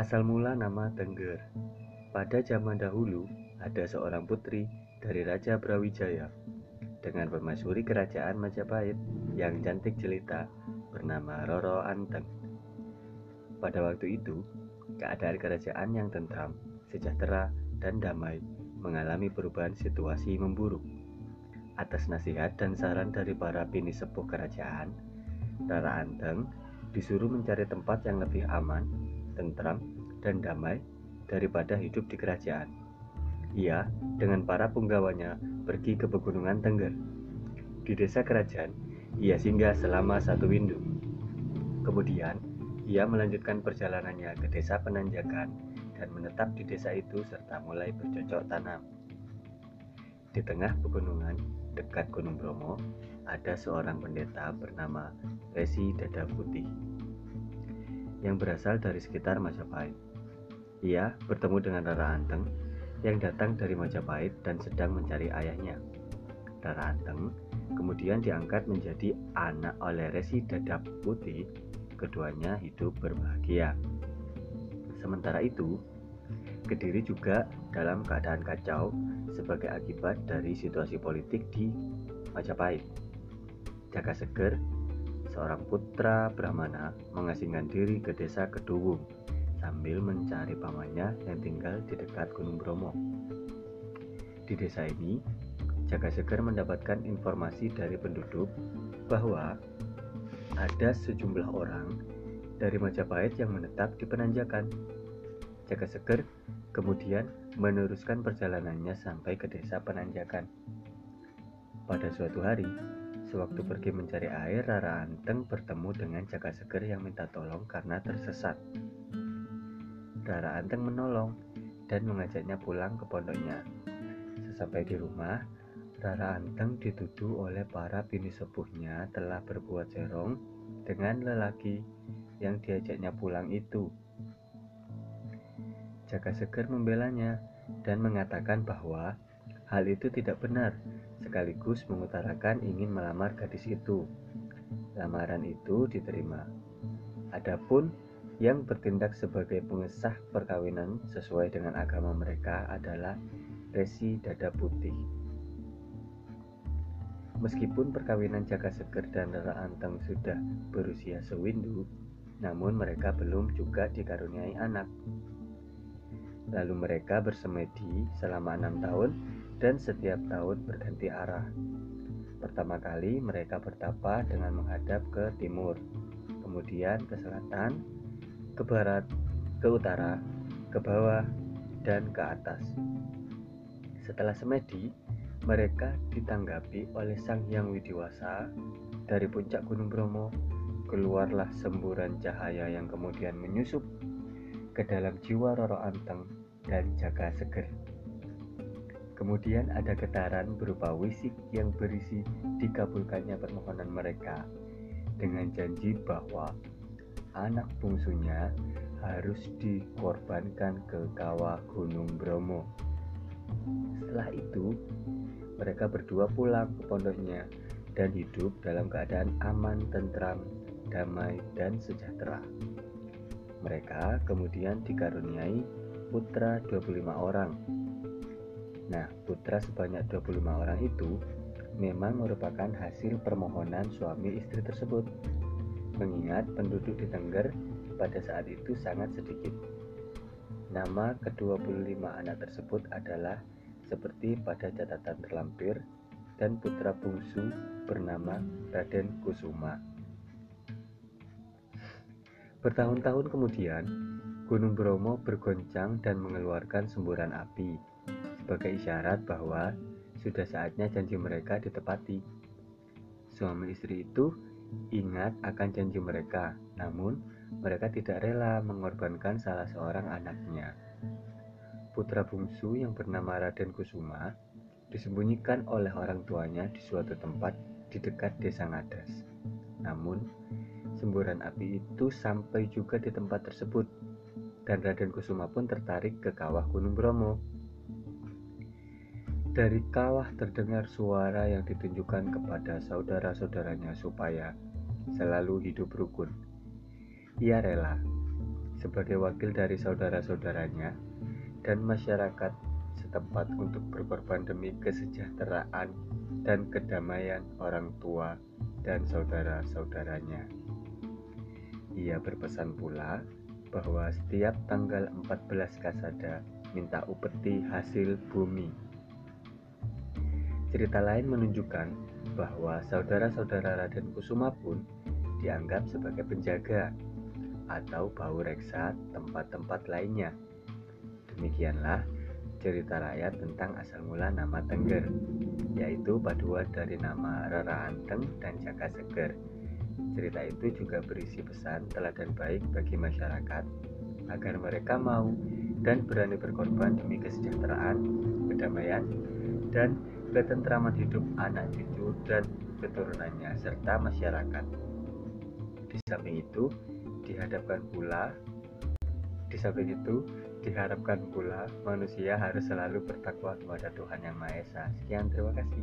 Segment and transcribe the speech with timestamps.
[0.00, 1.36] Asal mula nama Tengger.
[2.08, 3.28] Pada zaman dahulu,
[3.60, 4.64] ada seorang putri
[5.04, 6.32] dari Raja Brawijaya
[7.04, 8.96] dengan permaisuri kerajaan Majapahit
[9.36, 10.48] yang cantik jelita
[10.88, 12.24] bernama Roro Anteng.
[13.60, 14.40] Pada waktu itu,
[14.96, 16.56] keadaan kerajaan yang tentram,
[16.88, 18.40] sejahtera, dan damai
[18.80, 20.80] mengalami perubahan situasi memburuk.
[21.76, 24.96] Atas nasihat dan saran dari para bini sepuh kerajaan,
[25.68, 26.48] Rara Anteng
[26.96, 28.88] disuruh mencari tempat yang lebih aman,
[29.40, 29.80] tentram,
[30.20, 30.76] dan damai
[31.24, 32.68] daripada hidup di kerajaan.
[33.56, 33.88] Ia
[34.20, 36.92] dengan para punggawanya pergi ke pegunungan Tengger.
[37.88, 38.70] Di desa kerajaan,
[39.16, 40.76] ia singgah selama satu windu.
[41.82, 42.36] Kemudian,
[42.84, 45.48] ia melanjutkan perjalanannya ke desa penanjakan
[45.96, 48.84] dan menetap di desa itu serta mulai bercocok tanam.
[50.30, 51.34] Di tengah pegunungan,
[51.74, 52.78] dekat Gunung Bromo,
[53.26, 55.10] ada seorang pendeta bernama
[55.54, 56.66] Resi Dada Putih
[58.20, 59.96] yang berasal dari sekitar Majapahit.
[60.80, 62.48] Ia bertemu dengan Rara Anteng
[63.04, 65.76] yang datang dari Majapahit dan sedang mencari ayahnya.
[66.60, 67.32] Rara Anteng
[67.76, 71.48] kemudian diangkat menjadi anak oleh Resi Dada Putih.
[72.00, 73.76] Keduanya hidup berbahagia.
[75.04, 75.76] Sementara itu,
[76.70, 78.94] Kediri juga dalam keadaan kacau
[79.34, 81.66] sebagai akibat dari situasi politik di
[82.30, 82.86] Majapahit.
[83.90, 84.54] Jaka Seger,
[85.30, 89.00] seorang putra Brahmana, mengasingkan diri ke desa Kedowung
[89.62, 92.90] sambil mencari pamannya yang tinggal di dekat Gunung Bromo.
[94.48, 95.22] Di desa ini,
[95.86, 98.50] Jaka Seger mendapatkan informasi dari penduduk
[99.06, 99.54] bahwa
[100.58, 101.86] ada sejumlah orang
[102.58, 104.66] dari Majapahit yang menetap di Penanjakan.
[105.70, 106.26] Jaka Seger
[106.74, 107.26] kemudian
[107.58, 110.46] meneruskan perjalanannya sampai ke desa Penanjakan.
[111.86, 112.66] Pada suatu hari,
[113.30, 118.58] sewaktu pergi mencari air, Rara Anteng bertemu dengan Jaka Seger yang minta tolong karena tersesat.
[120.26, 121.38] Rara Anteng menolong
[121.86, 123.62] dan mengajaknya pulang ke pondoknya.
[124.50, 125.46] Sesampai di rumah,
[126.02, 130.34] Rara Anteng dituduh oleh para bini sepuhnya telah berbuat serong
[130.82, 131.78] dengan lelaki
[132.42, 133.86] yang diajaknya pulang itu.
[136.10, 137.38] Jaka Seger membelanya
[137.86, 139.14] dan mengatakan bahwa
[139.70, 140.74] hal itu tidak benar,
[141.22, 144.02] sekaligus mengutarakan ingin melamar gadis itu.
[144.98, 146.42] Lamaran itu diterima.
[147.30, 147.94] Adapun
[148.42, 153.14] yang bertindak sebagai pengesah perkawinan sesuai dengan agama mereka adalah
[153.70, 154.96] Resi Dada Putih.
[157.38, 160.36] Meskipun perkawinan Jaka Seger dan Rara Anteng sudah
[160.74, 161.86] berusia sewindu,
[162.42, 164.84] namun mereka belum juga dikaruniai anak.
[166.50, 169.10] Lalu mereka bersemedi selama enam tahun
[169.60, 171.44] dan setiap tahun berganti arah.
[172.40, 175.76] Pertama kali mereka bertapa dengan menghadap ke timur,
[176.40, 177.84] kemudian ke selatan,
[178.56, 179.04] ke barat,
[179.60, 180.16] ke utara,
[180.72, 181.28] ke bawah,
[181.84, 182.64] dan ke atas.
[184.00, 184.88] Setelah semedi,
[185.44, 188.48] mereka ditanggapi oleh Sang Hyang Widiwasa
[189.04, 190.32] dari puncak Gunung Bromo.
[190.88, 193.84] Keluarlah semburan cahaya yang kemudian menyusup
[194.74, 196.26] ke dalam jiwa Roro Anteng
[196.66, 197.89] dan jaga seger.
[199.20, 202.24] Kemudian ada getaran berupa wisik yang berisi
[202.56, 204.48] dikabulkannya permohonan mereka
[205.20, 206.48] dengan janji bahwa
[207.36, 208.48] anak bungsunya
[209.04, 212.64] harus dikorbankan ke kawah Gunung Bromo.
[214.00, 214.72] Setelah itu,
[215.60, 217.44] mereka berdua pulang ke pondoknya
[217.92, 220.40] dan hidup dalam keadaan aman, tentram,
[220.88, 222.40] damai, dan sejahtera.
[223.60, 225.60] Mereka kemudian dikaruniai
[226.08, 227.52] putra 25 orang.
[228.90, 231.14] Nah, putra sebanyak 25 orang itu
[231.78, 235.06] memang merupakan hasil permohonan suami istri tersebut.
[235.94, 237.54] Mengingat penduduk di Tengger
[237.94, 239.54] pada saat itu sangat sedikit.
[240.74, 243.38] Nama ke-25 anak tersebut adalah
[243.86, 245.78] seperti pada catatan terlampir
[246.38, 247.52] dan putra bungsu
[247.86, 248.42] bernama
[248.74, 249.78] Raden Kusuma.
[252.60, 253.84] Bertahun-tahun kemudian,
[254.50, 257.78] Gunung Bromo bergoncang dan mengeluarkan semburan api
[258.50, 259.70] sebagai isyarat bahwa
[260.26, 262.18] sudah saatnya janji mereka ditepati.
[263.30, 264.34] Suami istri itu
[264.90, 267.22] ingat akan janji mereka, namun
[267.62, 270.74] mereka tidak rela mengorbankan salah seorang anaknya.
[271.94, 274.34] Putra bungsu yang bernama Raden Kusuma
[274.90, 277.54] disembunyikan oleh orang tuanya di suatu tempat
[277.86, 279.30] di dekat desa Ngadas.
[279.78, 280.26] Namun,
[280.98, 283.86] semburan api itu sampai juga di tempat tersebut
[284.66, 287.59] dan Raden Kusuma pun tertarik ke kawah Gunung Bromo.
[289.50, 294.54] Dari kawah terdengar suara yang ditunjukkan kepada saudara-saudaranya supaya
[295.18, 296.30] selalu hidup rukun.
[297.42, 297.98] Ia rela.
[298.80, 300.96] sebagai wakil dari saudara-saudaranya
[301.60, 302.48] dan masyarakat
[302.96, 305.92] setempat untuk berkorban demi kesejahteraan
[306.46, 308.40] dan kedamaian orang tua
[308.80, 310.48] dan saudara-saudaranya.
[311.92, 313.20] Ia berpesan pula
[313.68, 316.40] bahwa setiap tanggal 14 Kasada
[316.72, 318.89] minta upeti hasil bumi.
[320.70, 321.88] Cerita lain menunjukkan
[322.38, 324.78] bahwa saudara-saudara Raden Kusuma pun
[325.42, 326.94] dianggap sebagai penjaga
[327.66, 330.30] atau bau reksa tempat-tempat lainnya.
[331.34, 332.06] Demikianlah
[332.62, 335.10] cerita rakyat tentang asal mula nama Tengger,
[335.74, 339.32] yaitu paduan dari nama Rara Anteng dan Jaka Seger.
[340.14, 343.64] Cerita itu juga berisi pesan teladan baik bagi masyarakat
[344.30, 345.34] agar mereka mau
[345.82, 347.96] dan berani berkorban demi kesejahteraan,
[348.52, 349.04] kedamaian,
[349.72, 349.96] dan
[350.30, 352.46] ketentraman hidup anak cucu dan
[352.78, 354.64] keturunannya serta masyarakat.
[355.90, 356.70] Di samping itu,
[357.26, 358.30] dihadapkan pula
[359.50, 360.22] di samping itu,
[360.62, 364.84] diharapkan pula manusia harus selalu bertakwa kepada Tuhan Yang Maha Esa.
[365.02, 365.82] Sekian, terima kasih.